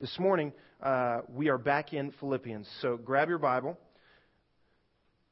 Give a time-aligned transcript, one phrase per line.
[0.00, 2.68] this morning, uh, we are back in Philippians.
[2.82, 3.76] So grab your Bible.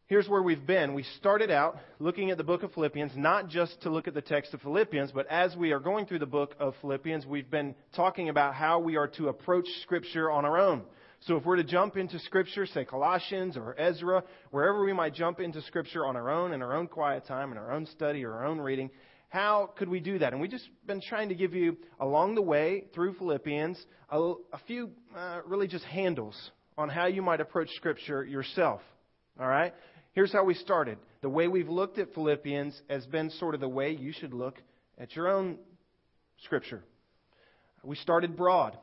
[0.07, 0.93] Here's where we've been.
[0.93, 4.23] We started out looking at the book of Philippians, not just to look at the
[4.23, 7.77] text of Philippians, but as we are going through the book of Philippians, we've been
[7.95, 10.83] talking about how we are to approach Scripture on our own.
[11.21, 15.39] So if we're to jump into Scripture, say Colossians or Ezra, wherever we might jump
[15.39, 18.33] into Scripture on our own, in our own quiet time, in our own study or
[18.33, 18.91] our own reading,
[19.29, 20.33] how could we do that?
[20.33, 23.79] And we've just been trying to give you, along the way through Philippians,
[24.11, 24.19] a,
[24.53, 28.81] a few uh, really just handles on how you might approach Scripture yourself.
[29.39, 29.75] All right?
[30.13, 30.99] Here's how we started.
[31.23, 34.57] The way we've looked at Philippians has been sort of the way you should look
[34.99, 35.59] at your own
[36.45, 36.83] Scripture.
[37.83, 38.77] We started broad.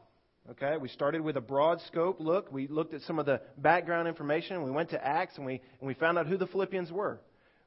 [0.52, 2.52] Okay, we started with a broad scope look.
[2.52, 4.62] We looked at some of the background information.
[4.64, 7.22] We went to Acts and we, and we found out who the Philippians were.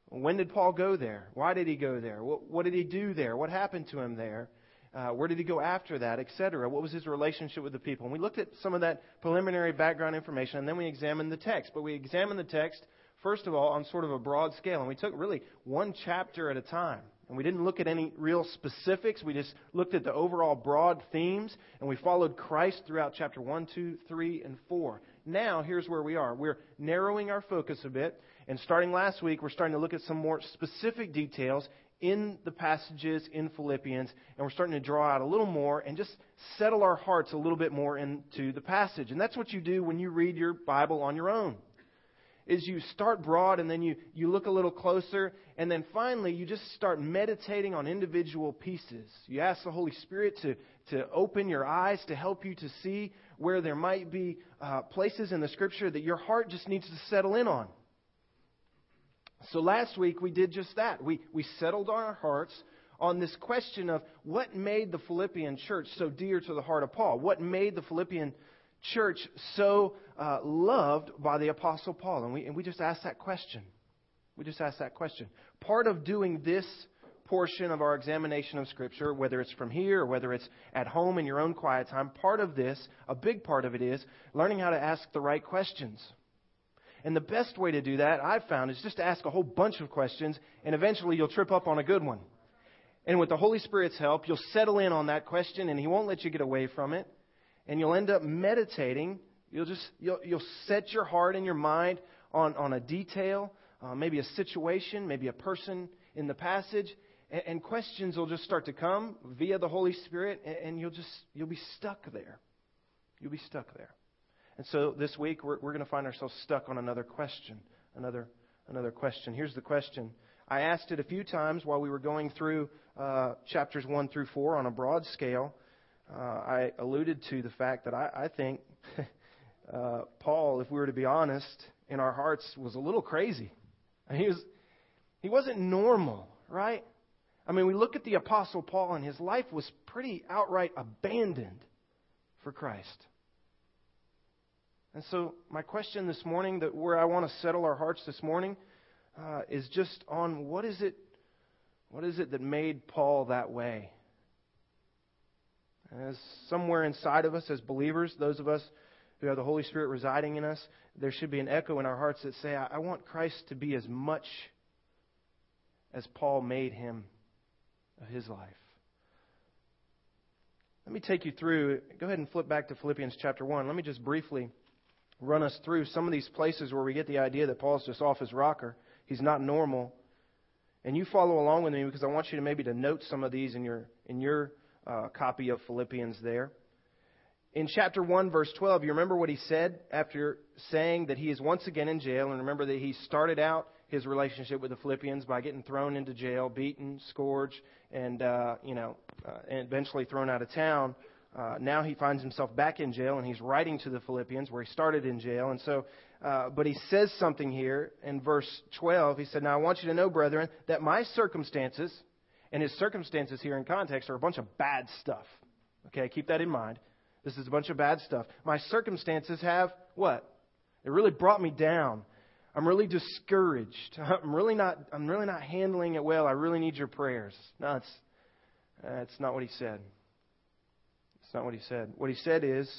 [0.09, 1.29] When did Paul go there?
[1.35, 2.23] Why did he go there?
[2.23, 3.37] What, what did he do there?
[3.37, 4.49] What happened to him there?
[4.95, 6.69] Uh, where did he go after that, etc.?
[6.69, 8.07] What was his relationship with the people?
[8.07, 11.37] And we looked at some of that preliminary background information, and then we examined the
[11.37, 11.73] text.
[11.75, 12.87] But we examined the text,
[13.23, 14.79] first of all, on sort of a broad scale.
[14.79, 17.03] And we took really one chapter at a time.
[17.29, 19.23] And we didn't look at any real specifics.
[19.23, 23.69] We just looked at the overall broad themes, and we followed Christ throughout chapter 1,
[23.75, 25.03] 2, 3, and 4.
[25.29, 26.37] Now, here's where we are.
[26.37, 30.01] We're narrowing our focus a bit, and starting last week, we're starting to look at
[30.03, 31.69] some more specific details
[32.01, 35.97] in the passages in Philippians, and we're starting to draw out a little more and
[35.97, 36.17] just
[36.59, 39.11] settle our hearts a little bit more into the passage.
[39.11, 41.57] And that's what you do when you read your Bible on your own.
[42.47, 46.33] Is you start broad and then you, you look a little closer, and then finally
[46.33, 49.11] you just start meditating on individual pieces.
[49.27, 50.55] You ask the Holy Spirit to,
[50.91, 55.33] to open your eyes to help you to see where there might be uh, places
[55.33, 57.69] in the Scripture that your heart just needs to settle in on.
[59.53, 61.03] So last week we did just that.
[61.03, 62.55] We, we settled our hearts
[62.99, 66.93] on this question of what made the Philippian church so dear to the heart of
[66.93, 67.19] Paul?
[67.19, 68.33] What made the Philippian
[68.95, 69.19] church
[69.55, 72.25] so uh, loved by the Apostle Paul?
[72.25, 73.63] And we, and we just asked that question.
[74.37, 75.29] We just asked that question.
[75.61, 76.67] Part of doing this
[77.27, 81.19] portion of our examination of Scripture, whether it's from here or whether it's at home
[81.19, 84.05] in your own quiet time, part of this, a big part of it is
[84.35, 86.03] learning how to ask the right questions.
[87.05, 89.45] And the best way to do that, I've found, is just to ask a whole
[89.45, 92.19] bunch of questions, and eventually you'll trip up on a good one.
[93.07, 96.09] And with the Holy Spirit's help, you'll settle in on that question, and He won't
[96.09, 97.07] let you get away from it.
[97.69, 99.21] And you'll end up meditating.
[99.53, 102.01] You'll just you'll, you'll set your heart and your mind
[102.33, 106.89] on, on a detail, uh, maybe a situation, maybe a person in the passage,
[107.31, 110.91] and, and, questions will just start to come via the Holy Spirit, and, and you'll
[110.91, 112.39] just you'll be stuck there.
[113.21, 113.91] You'll be stuck there.
[114.59, 117.59] And so this week we're, we're going to find ourselves stuck on another question.
[117.95, 118.29] Another,
[118.69, 119.35] another question.
[119.35, 120.11] Here's the question.
[120.49, 124.27] I asked it a few times while we were going through uh, chapters 1 through
[124.33, 125.55] 4 on a broad scale.
[126.11, 128.61] Uh, I alluded to the fact that I, I think
[129.73, 133.53] uh, Paul, if we were to be honest, in our hearts was a little crazy.
[134.13, 134.41] He was
[135.21, 136.85] he wasn't normal, right?
[137.47, 141.65] I mean, we look at the apostle Paul and his life was pretty outright abandoned
[142.43, 143.07] for Christ.
[144.95, 148.23] And so, my question this morning, that where I want to settle our hearts this
[148.23, 148.57] morning,
[149.21, 150.97] uh, is just on what is it,
[151.91, 153.91] what is it that made Paul that way?
[156.01, 156.17] As
[156.49, 158.63] somewhere inside of us, as believers, those of us
[159.21, 160.61] who have the Holy Spirit residing in us,
[160.99, 163.55] there should be an echo in our hearts that say, I, I want Christ to
[163.55, 164.25] be as much
[165.93, 167.05] as Paul made him
[168.01, 168.49] of his life.
[170.87, 171.81] Let me take you through.
[171.99, 173.67] Go ahead and flip back to Philippians chapter 1.
[173.67, 174.51] Let me just briefly
[175.21, 178.01] run us through some of these places where we get the idea that Paul's just
[178.01, 178.77] off his rocker.
[179.07, 179.93] He's not normal.
[180.85, 183.25] And you follow along with me because I want you to maybe to note some
[183.25, 184.53] of these in your in your
[184.87, 186.53] uh, copy of Philippians there.
[187.53, 190.39] In chapter 1, verse 12, you remember what he said after
[190.71, 194.07] saying that he is once again in jail, and remember that he started out his
[194.07, 197.61] relationship with the Philippians by getting thrown into jail, beaten, scourged,
[197.93, 200.95] and uh, you know, uh, and eventually thrown out of town.
[201.37, 204.63] Uh, now he finds himself back in jail, and he's writing to the Philippians where
[204.63, 205.51] he started in jail.
[205.51, 205.85] And so,
[206.25, 208.49] uh, but he says something here in verse
[208.79, 209.19] 12.
[209.19, 211.95] He said, "Now I want you to know, brethren, that my circumstances,
[212.53, 215.27] and his circumstances here in context are a bunch of bad stuff.
[215.89, 216.79] Okay, keep that in mind.
[217.25, 218.27] This is a bunch of bad stuff.
[218.45, 220.25] My circumstances have what?
[220.85, 222.03] It really brought me down.
[222.57, 223.99] I'm really discouraged.
[223.99, 224.79] I'm really not.
[224.93, 226.27] I'm really not handling it well.
[226.27, 227.91] I really need your prayers." No, it's
[228.83, 229.81] that's not what he said.
[231.23, 231.93] That's not what he said.
[231.97, 232.71] What he said is,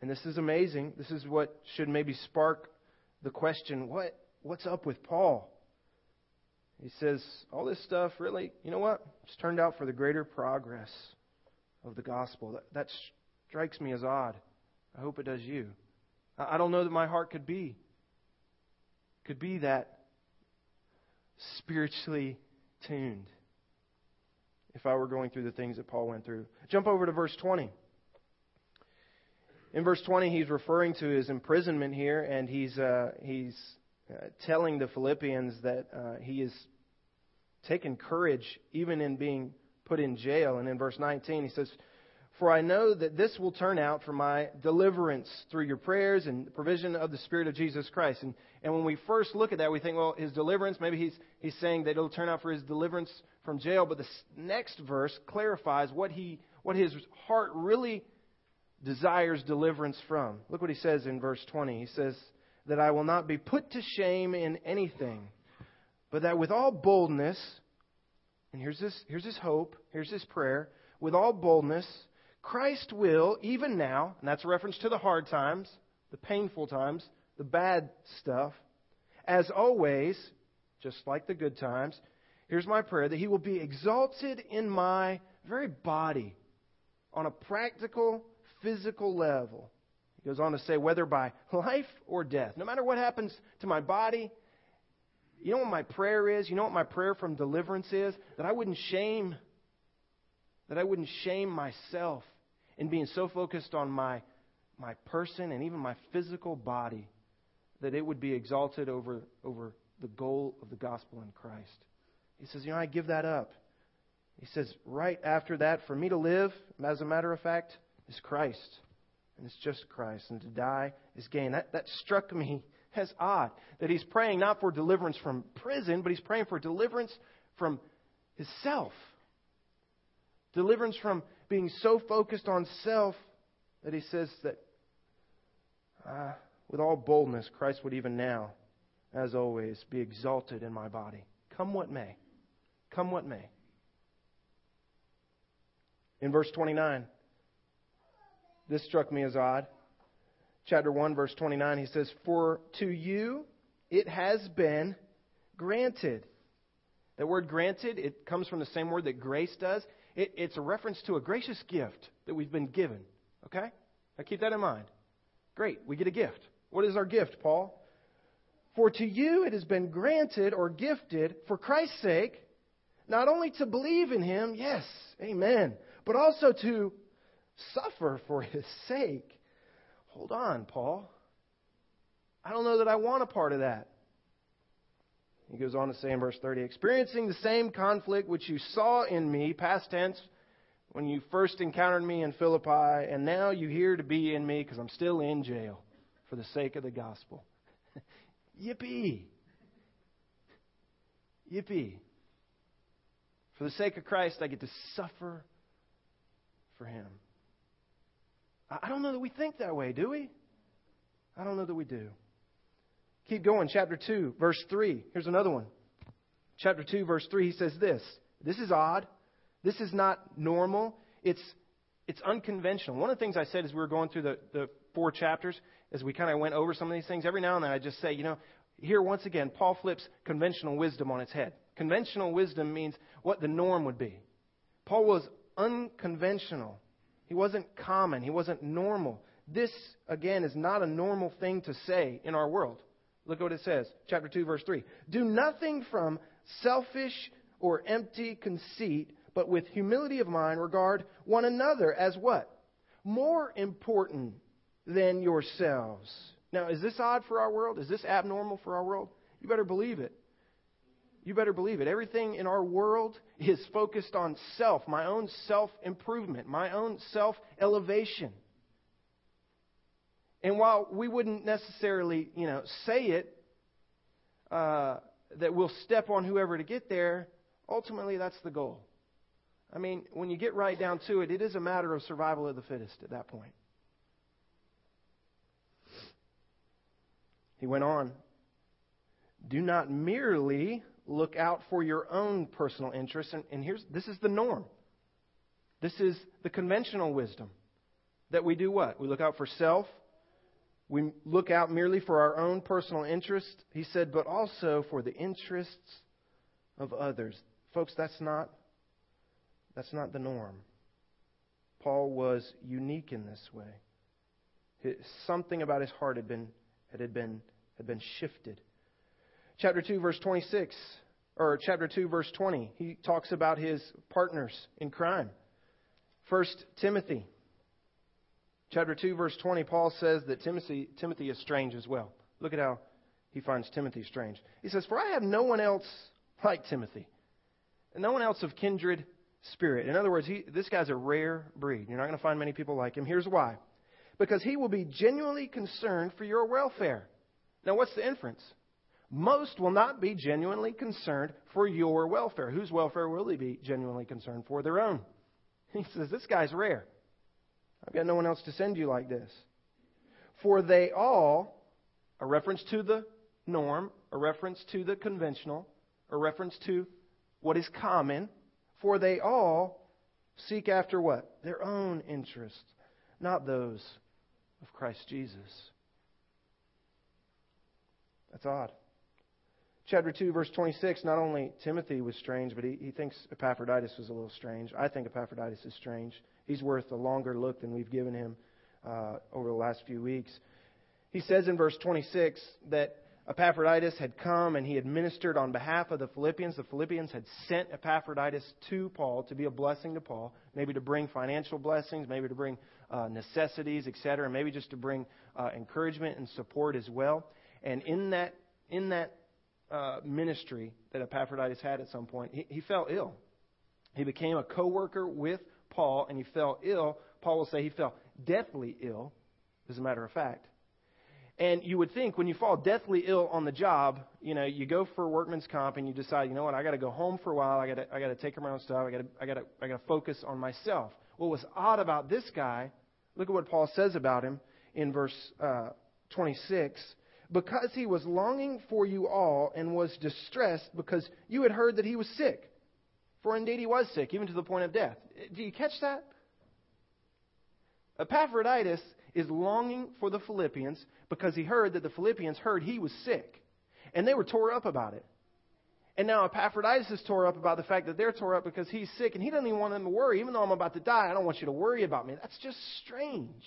[0.00, 2.70] and this is amazing, this is what should maybe spark
[3.22, 5.50] the question what, what's up with Paul?
[6.82, 9.04] He says, all this stuff really, you know what?
[9.24, 10.90] It's turned out for the greater progress
[11.84, 12.52] of the gospel.
[12.52, 12.86] That, that
[13.48, 14.34] strikes me as odd.
[14.96, 15.66] I hope it does you.
[16.38, 17.76] I don't know that my heart could be
[19.30, 19.98] could be that
[21.58, 22.36] spiritually
[22.88, 23.26] tuned
[24.74, 26.46] if I were going through the things that Paul went through.
[26.68, 27.70] Jump over to verse 20.
[29.72, 33.56] In verse 20, he's referring to his imprisonment here, and he's, uh, he's
[34.12, 34.16] uh,
[34.46, 36.52] telling the Philippians that uh, he is
[37.68, 39.54] taken courage even in being
[39.84, 40.58] put in jail.
[40.58, 41.70] And in verse 19, he says,
[42.40, 46.46] For I know that this will turn out for my deliverance through your prayers and
[46.46, 48.22] the provision of the Spirit of Jesus Christ.
[48.22, 48.32] And,
[48.62, 51.54] and when we first look at that, we think, well, his deliverance, maybe he's, he's
[51.60, 53.12] saying that it'll turn out for his deliverance
[53.44, 53.84] from jail.
[53.84, 54.06] But the
[54.38, 56.94] next verse clarifies what, he, what his
[57.26, 58.02] heart really
[58.82, 60.38] desires deliverance from.
[60.48, 61.78] Look what he says in verse 20.
[61.78, 62.16] He says,
[62.68, 65.28] That I will not be put to shame in anything,
[66.10, 67.38] but that with all boldness,
[68.54, 70.70] and here's this, here's his hope, here's his prayer,
[71.00, 71.86] with all boldness,
[72.42, 75.68] Christ will, even now, and that's a reference to the hard times,
[76.10, 77.04] the painful times,
[77.38, 77.90] the bad
[78.20, 78.52] stuff,
[79.26, 80.18] as always,
[80.82, 81.98] just like the good times,
[82.48, 86.34] here's my prayer that he will be exalted in my very body
[87.12, 88.22] on a practical
[88.62, 89.70] physical level.
[90.22, 93.66] He goes on to say, whether by life or death, no matter what happens to
[93.66, 94.30] my body,
[95.42, 96.50] you know what my prayer is?
[96.50, 98.14] You know what my prayer from deliverance is?
[98.36, 99.34] That I wouldn't shame,
[100.68, 102.22] that I wouldn't shame myself
[102.80, 104.22] in being so focused on my,
[104.78, 107.06] my person and even my physical body
[107.82, 111.84] that it would be exalted over, over the goal of the gospel in Christ.
[112.40, 113.52] He says, You know, I give that up.
[114.40, 116.50] He says, right after that, for me to live,
[116.82, 117.76] as a matter of fact,
[118.08, 118.78] is Christ.
[119.36, 120.24] And it's just Christ.
[120.30, 121.52] And to die is gain.
[121.52, 122.62] That, that struck me
[122.96, 123.50] as odd.
[123.80, 127.12] That he's praying not for deliverance from prison, but he's praying for deliverance
[127.58, 127.78] from
[128.36, 128.92] his self.
[130.54, 133.14] Deliverance from being so focused on self
[133.84, 134.56] that he says that
[136.08, 136.32] uh,
[136.70, 138.52] with all boldness, Christ would even now,
[139.12, 141.24] as always, be exalted in my body.
[141.54, 142.16] Come what may.
[142.90, 143.50] Come what may.
[146.20, 147.04] In verse 29,
[148.68, 149.66] this struck me as odd.
[150.66, 153.44] Chapter 1, verse 29, he says, For to you
[153.90, 154.94] it has been
[155.56, 156.24] granted.
[157.18, 159.82] That word granted, it comes from the same word that grace does.
[160.16, 163.00] It, it's a reference to a gracious gift that we've been given.
[163.46, 163.70] Okay?
[164.18, 164.84] Now keep that in mind.
[165.54, 166.40] Great, we get a gift.
[166.70, 167.76] What is our gift, Paul?
[168.76, 172.40] For to you it has been granted or gifted for Christ's sake,
[173.08, 174.84] not only to believe in him, yes,
[175.20, 175.74] amen,
[176.04, 176.92] but also to
[177.74, 179.28] suffer for his sake.
[180.08, 181.10] Hold on, Paul.
[182.44, 183.88] I don't know that I want a part of that.
[185.50, 189.02] He goes on to say in verse 30 experiencing the same conflict which you saw
[189.02, 190.20] in me, past tense,
[190.92, 194.62] when you first encountered me in Philippi, and now you hear to be in me
[194.62, 195.80] because I'm still in jail
[196.28, 197.44] for the sake of the gospel.
[198.62, 199.24] Yippee!
[201.52, 201.94] Yippee!
[203.58, 205.44] For the sake of Christ, I get to suffer
[206.78, 207.06] for him.
[208.70, 210.30] I don't know that we think that way, do we?
[211.36, 212.08] I don't know that we do.
[213.30, 213.68] Keep going.
[213.72, 215.04] Chapter 2, verse 3.
[215.12, 215.66] Here's another one.
[216.58, 218.02] Chapter 2, verse 3, he says this.
[218.44, 219.06] This is odd.
[219.62, 220.96] This is not normal.
[221.22, 221.40] It's,
[222.08, 222.96] it's unconventional.
[222.96, 225.56] One of the things I said as we were going through the, the four chapters,
[225.92, 227.78] as we kind of went over some of these things, every now and then I
[227.78, 228.36] just say, you know,
[228.82, 231.52] here once again, Paul flips conventional wisdom on its head.
[231.76, 234.18] Conventional wisdom means what the norm would be.
[234.86, 235.22] Paul was
[235.56, 236.80] unconventional.
[237.26, 238.22] He wasn't common.
[238.22, 239.22] He wasn't normal.
[239.46, 239.70] This,
[240.08, 242.82] again, is not a normal thing to say in our world.
[243.26, 243.86] Look at what it says.
[244.08, 244.82] Chapter 2, verse 3.
[245.08, 246.18] Do nothing from
[246.62, 247.12] selfish
[247.60, 252.50] or empty conceit, but with humility of mind regard one another as what?
[253.04, 254.34] More important
[254.86, 256.10] than yourselves.
[256.52, 257.78] Now, is this odd for our world?
[257.78, 259.08] Is this abnormal for our world?
[259.40, 260.12] You better believe it.
[261.24, 261.88] You better believe it.
[261.88, 267.36] Everything in our world is focused on self, my own self improvement, my own self
[267.60, 268.32] elevation.
[270.42, 273.36] And while we wouldn't necessarily, you know, say it,
[274.50, 274.98] uh,
[275.38, 277.28] that we'll step on whoever to get there,
[277.68, 278.80] ultimately that's the goal.
[279.72, 282.48] I mean, when you get right down to it, it is a matter of survival
[282.48, 283.52] of the fittest at that point.
[287.58, 288.12] He went on,
[289.48, 293.32] do not merely look out for your own personal interests.
[293.34, 294.64] And, and here's this is the norm.
[295.82, 297.50] This is the conventional wisdom.
[298.30, 298.98] That we do what?
[299.00, 299.86] We look out for self.
[300.90, 303.64] We look out merely for our own personal interest.
[303.72, 306.00] He said, but also for the interests
[306.78, 307.36] of others.
[307.72, 308.50] Folks, that's not
[309.76, 310.56] that's not the norm.
[311.80, 314.96] Paul was unique in this way.
[315.26, 316.48] Something about his heart had been,
[316.90, 317.40] had been,
[317.76, 318.60] had been shifted.
[319.58, 320.74] Chapter 2, verse 26,
[321.36, 325.30] or chapter 2, verse 20, he talks about his partners in crime.
[326.28, 327.26] First Timothy,
[328.70, 332.12] chapter 2, verse 20, Paul says that Timothy, Timothy is strange as well.
[332.40, 332.78] Look at how
[333.32, 334.38] he finds Timothy strange.
[334.62, 335.86] He says, For I have no one else
[336.44, 337.06] like Timothy,
[337.94, 339.04] and no one else of kindred
[339.52, 339.88] spirit.
[339.88, 341.86] In other words, he, this guy's a rare breed.
[341.88, 343.04] You're not going to find many people like him.
[343.04, 343.56] Here's why
[344.20, 347.08] because he will be genuinely concerned for your welfare.
[347.64, 348.42] Now, what's the inference?
[349.10, 352.50] Most will not be genuinely concerned for your welfare.
[352.50, 354.62] Whose welfare will they be genuinely concerned for?
[354.62, 355.00] Their own.
[355.72, 356.84] He says, This guy's rare.
[357.86, 359.30] I've got no one else to send you like this.
[360.42, 361.62] For they all,
[362.20, 363.04] a reference to the
[363.46, 365.66] norm, a reference to the conventional,
[366.10, 366.86] a reference to
[367.40, 368.28] what is common,
[368.80, 369.88] for they all
[370.48, 371.38] seek after what?
[371.44, 372.58] Their own interests,
[373.20, 373.82] not those
[374.62, 375.70] of Christ Jesus.
[378.30, 378.72] That's odd.
[379.86, 384.08] Chapter 2, verse 26, not only Timothy was strange, but he, he thinks Epaphroditus was
[384.08, 384.72] a little strange.
[384.78, 386.14] I think Epaphroditus is strange.
[386.50, 388.34] He's worth a longer look than we've given him
[388.84, 390.32] uh, over the last few weeks.
[391.12, 392.40] He says in verse 26
[392.70, 392.96] that
[393.28, 396.56] Epaphroditus had come and he had ministered on behalf of the Philippians.
[396.56, 400.80] The Philippians had sent Epaphroditus to Paul to be a blessing to Paul, maybe to
[400.80, 402.58] bring financial blessings, maybe to bring
[402.90, 407.28] uh, necessities, etc., and maybe just to bring uh, encouragement and support as well.
[407.62, 408.34] And in that
[408.70, 409.14] in that
[409.70, 413.14] uh, ministry that Epaphroditus had at some point, he, he fell ill.
[413.94, 415.40] He became a co-worker with
[415.70, 416.98] Paul, and he fell ill.
[417.22, 419.12] Paul will say he fell deathly ill,
[419.68, 420.46] as a matter of fact.
[421.38, 424.66] And you would think when you fall deathly ill on the job, you know, you
[424.66, 427.18] go for workman's comp and you decide, you know what, I got to go home
[427.24, 427.58] for a while.
[427.58, 428.84] I got to, I got to take care of my own stuff.
[428.86, 430.92] I got to, I got to, I got to focus on myself.
[431.16, 432.70] What was odd about this guy?
[433.16, 434.38] Look at what Paul says about him
[434.74, 435.70] in verse uh,
[436.10, 436.78] 26.
[437.32, 441.86] Because he was longing for you all and was distressed because you had heard that
[441.86, 442.49] he was sick.
[443.22, 444.96] For indeed he was sick, even to the point of death.
[445.34, 446.04] Do you catch that?
[447.98, 448.80] Epaphroditus
[449.14, 453.42] is longing for the Philippians because he heard that the Philippians heard he was sick.
[453.92, 455.04] And they were tore up about it.
[455.98, 458.90] And now Epaphroditus is tore up about the fact that they're tore up because he's
[458.96, 460.20] sick and he doesn't even want them to worry.
[460.20, 462.14] Even though I'm about to die, I don't want you to worry about me.
[462.14, 463.44] That's just strange.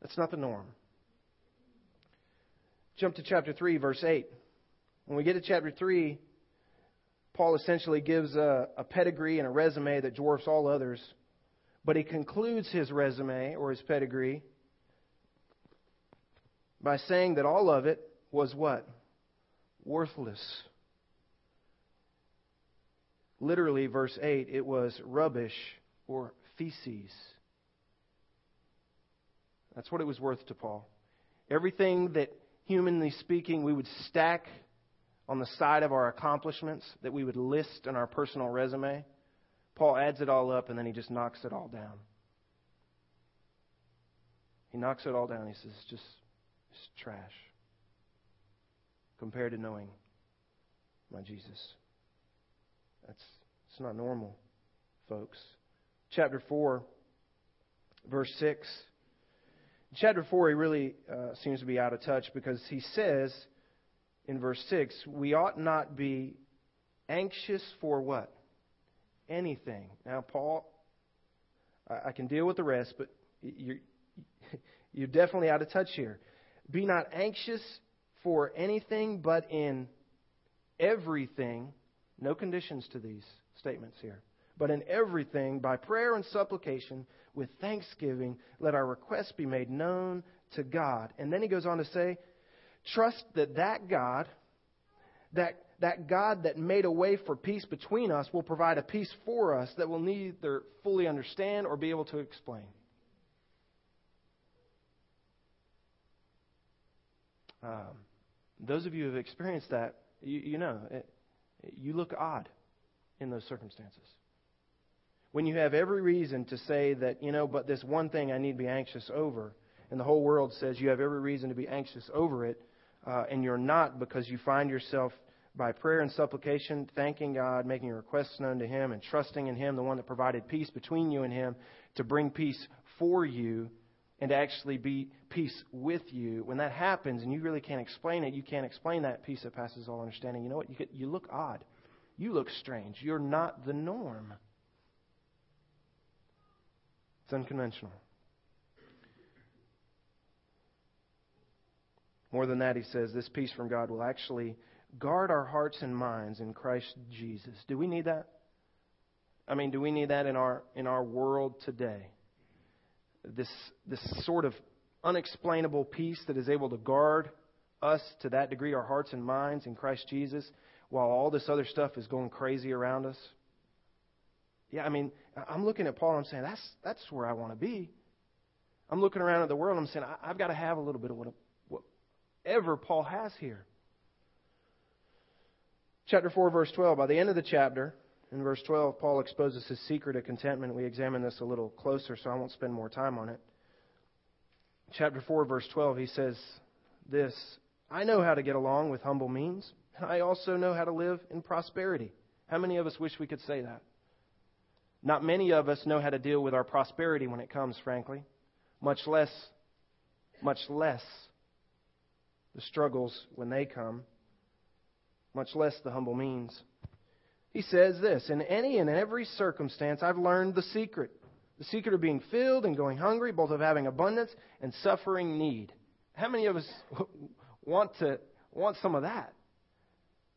[0.00, 0.66] That's not the norm.
[2.96, 4.26] Jump to chapter 3, verse 8.
[5.06, 6.18] When we get to chapter 3,
[7.38, 11.00] Paul essentially gives a, a pedigree and a resume that dwarfs all others
[11.88, 14.42] but he concludes his resume or his pedigree
[16.82, 17.98] by saying that all of it
[18.30, 18.86] was what?
[19.86, 20.38] Worthless.
[23.40, 25.54] Literally, verse 8, it was rubbish
[26.06, 27.10] or feces.
[29.74, 30.86] That's what it was worth to Paul.
[31.50, 32.32] Everything that,
[32.66, 34.46] humanly speaking, we would stack
[35.28, 39.04] on the side of our accomplishments, that we would list in our personal resume
[39.78, 41.94] Paul adds it all up and then he just knocks it all down.
[44.72, 45.46] He knocks it all down.
[45.46, 46.02] He says, it's just,
[46.72, 47.32] it's trash
[49.20, 49.88] compared to knowing
[51.12, 51.74] my Jesus.
[53.06, 53.22] That's
[53.70, 54.36] it's not normal,
[55.08, 55.38] folks.
[56.10, 56.82] Chapter 4,
[58.10, 58.66] verse 6.
[59.92, 63.32] In chapter 4, he really uh, seems to be out of touch because he says
[64.28, 66.36] in verse 6, we ought not be
[67.08, 68.32] anxious for what?
[69.28, 69.90] anything.
[70.06, 70.70] Now, Paul,
[71.88, 73.08] I, can deal with the rest, but
[73.42, 73.78] you're,
[74.92, 76.18] you're definitely out of touch here.
[76.70, 77.62] Be not anxious
[78.22, 79.88] for anything, but in
[80.78, 81.72] everything,
[82.20, 83.24] no conditions to these
[83.58, 84.22] statements here,
[84.58, 90.22] but in everything, by prayer and supplication, with thanksgiving, let our requests be made known
[90.54, 91.12] to God.
[91.18, 92.18] And then he goes on to say,
[92.94, 94.26] trust that that God,
[95.32, 99.12] that that God that made a way for peace between us will provide a peace
[99.24, 102.64] for us that we'll neither fully understand or be able to explain.
[107.62, 107.96] Um,
[108.60, 111.08] those of you who have experienced that, you, you know, it,
[111.80, 112.48] you look odd
[113.20, 114.02] in those circumstances.
[115.32, 118.38] When you have every reason to say that, you know, but this one thing I
[118.38, 119.54] need to be anxious over,
[119.90, 122.60] and the whole world says you have every reason to be anxious over it,
[123.06, 125.12] uh, and you're not because you find yourself
[125.56, 129.56] by prayer and supplication, thanking God, making your requests known to Him, and trusting in
[129.56, 131.56] Him, the one that provided peace between you and Him,
[131.96, 133.70] to bring peace for you
[134.20, 136.42] and to actually be peace with you.
[136.44, 139.54] When that happens and you really can't explain it, you can't explain that peace that
[139.54, 140.42] passes all understanding.
[140.42, 140.70] You know what?
[140.70, 141.64] You, get, you look odd.
[142.16, 142.96] You look strange.
[143.00, 144.34] You're not the norm.
[147.24, 147.92] It's unconventional.
[152.32, 154.56] More than that, he says, this peace from God will actually
[154.98, 157.54] guard our hearts and minds in Christ Jesus.
[157.66, 158.26] Do we need that?
[159.46, 162.08] I mean, do we need that in our in our world today?
[163.24, 163.48] This
[163.86, 164.54] this sort of
[165.02, 167.30] unexplainable peace that is able to guard
[167.82, 170.44] us to that degree, our hearts and minds in Christ Jesus,
[170.90, 173.16] while all this other stuff is going crazy around us.
[174.70, 175.12] Yeah, I mean,
[175.48, 177.90] I'm looking at Paul I'm saying, that's, that's where I want to be.
[178.90, 181.00] I'm looking around at the world I'm saying, I, have got to have a little
[181.00, 181.28] bit of what,
[182.48, 183.66] whatever Paul has here.
[186.06, 186.96] Chapter 4, verse 12.
[186.96, 187.94] By the end of the chapter,
[188.32, 190.74] in verse 12, Paul exposes his secret of contentment.
[190.74, 193.38] We examine this a little closer, so I won't spend more time on it.
[194.94, 196.38] Chapter 4, verse 12, he says
[197.10, 197.34] this
[197.90, 200.92] I know how to get along with humble means, and I also know how to
[200.92, 202.12] live in prosperity.
[202.46, 203.82] How many of us wish we could say that?
[205.02, 208.22] Not many of us know how to deal with our prosperity when it comes, frankly.
[208.80, 209.30] Much less,
[210.40, 211.02] much less
[212.58, 214.02] the struggles when they come,
[215.32, 216.60] much less the humble means.
[217.52, 221.12] He says this In any and every circumstance, I've learned the secret.
[221.58, 225.72] The secret of being filled and going hungry, both of having abundance and suffering need.
[226.14, 226.68] How many of us
[227.64, 228.18] want to
[228.50, 229.32] want some of that?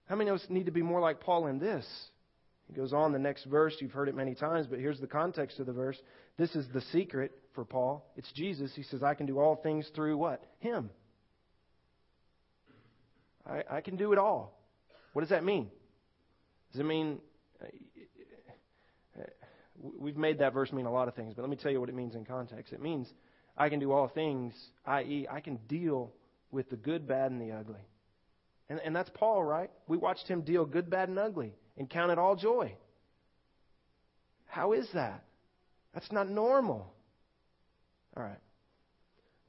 [0.05, 1.87] How many of us need to be more like Paul in this?
[2.67, 3.75] He goes on the next verse.
[3.79, 5.97] You've heard it many times, but here's the context of the verse.
[6.37, 8.05] This is the secret for Paul.
[8.15, 8.73] It's Jesus.
[8.75, 10.43] He says, I can do all things through what?
[10.59, 10.91] Him.
[13.51, 14.57] I, I can do it all.
[15.13, 15.69] What does that mean?
[16.71, 17.19] Does it mean.
[17.61, 19.23] Uh,
[19.99, 21.89] we've made that verse mean a lot of things, but let me tell you what
[21.89, 22.73] it means in context.
[22.73, 23.07] It means
[23.57, 24.53] I can do all things,
[24.85, 26.13] i.e., I can deal
[26.51, 27.85] with the good, bad, and the ugly.
[28.69, 29.69] And, and that's Paul, right?
[29.87, 32.73] We watched him deal good, bad, and ugly and count it all joy.
[34.45, 35.23] How is that?
[35.93, 36.93] That's not normal.
[38.15, 38.39] All right.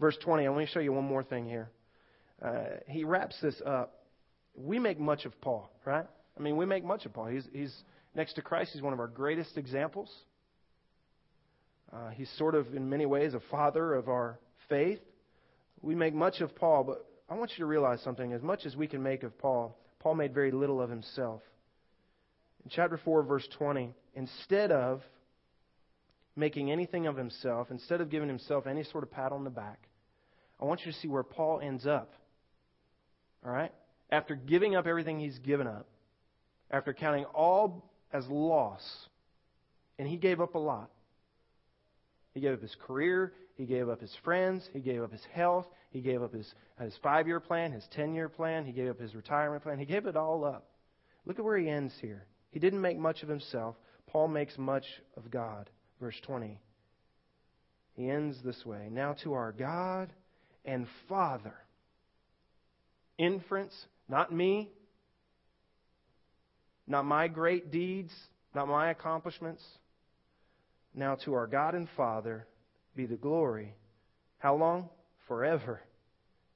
[0.01, 1.71] Verse 20, I want to show you one more thing here.
[2.43, 4.05] Uh, he wraps this up.
[4.55, 6.07] We make much of Paul, right?
[6.37, 7.27] I mean, we make much of Paul.
[7.27, 7.75] He's, he's
[8.15, 10.11] next to Christ, he's one of our greatest examples.
[11.93, 15.01] Uh, he's sort of, in many ways, a father of our faith.
[15.83, 18.33] We make much of Paul, but I want you to realize something.
[18.33, 21.43] As much as we can make of Paul, Paul made very little of himself.
[22.65, 25.03] In chapter 4, verse 20, instead of
[26.35, 29.81] making anything of himself, instead of giving himself any sort of pat on the back,
[30.61, 32.13] I want you to see where Paul ends up.
[33.45, 33.73] All right?
[34.11, 35.87] After giving up everything he's given up,
[36.71, 38.83] after counting all as loss,
[39.99, 40.91] and he gave up a lot.
[42.35, 45.67] He gave up his career, he gave up his friends, he gave up his health,
[45.91, 49.01] he gave up his, his five year plan, his ten year plan, he gave up
[49.01, 50.67] his retirement plan, he gave it all up.
[51.27, 52.27] Look at where he ends here.
[52.51, 53.77] He didn't make much of himself.
[54.07, 54.85] Paul makes much
[55.17, 55.71] of God.
[56.01, 56.59] Verse 20.
[57.95, 60.13] He ends this way Now to our God
[60.65, 61.55] and Father.
[63.19, 63.75] Inference,
[64.09, 64.71] not me,
[66.87, 68.13] not my great deeds,
[68.55, 69.63] not my accomplishments.
[70.95, 72.47] Now to our God and Father
[72.95, 73.75] be the glory.
[74.39, 74.89] How long?
[75.29, 75.81] Forever.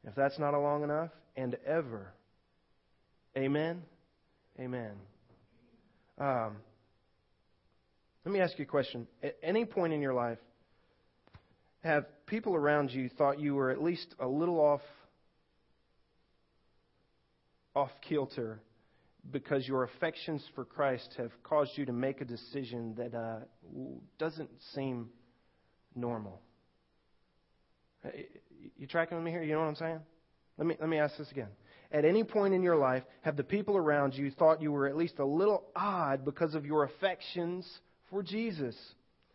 [0.05, 2.12] If that's not long enough, and ever.
[3.37, 3.83] Amen.
[4.59, 4.92] Amen.
[6.19, 6.57] Um,
[8.25, 9.07] let me ask you a question.
[9.23, 10.38] At any point in your life,
[11.85, 14.81] have people around you thought you were at least a little off
[17.77, 18.61] off kilter
[19.31, 23.39] because your affections for Christ have caused you to make a decision that uh,
[24.19, 25.11] doesn't seem
[25.95, 26.41] normal?
[28.05, 28.09] Uh,
[28.77, 29.43] you tracking with me here?
[29.43, 30.01] You know what I'm saying?
[30.59, 31.49] Let me let me ask this again
[31.93, 34.97] at any point in your life have the people around you thought you were at
[34.97, 37.69] least a little odd because of your affections
[38.11, 38.77] for Jesus?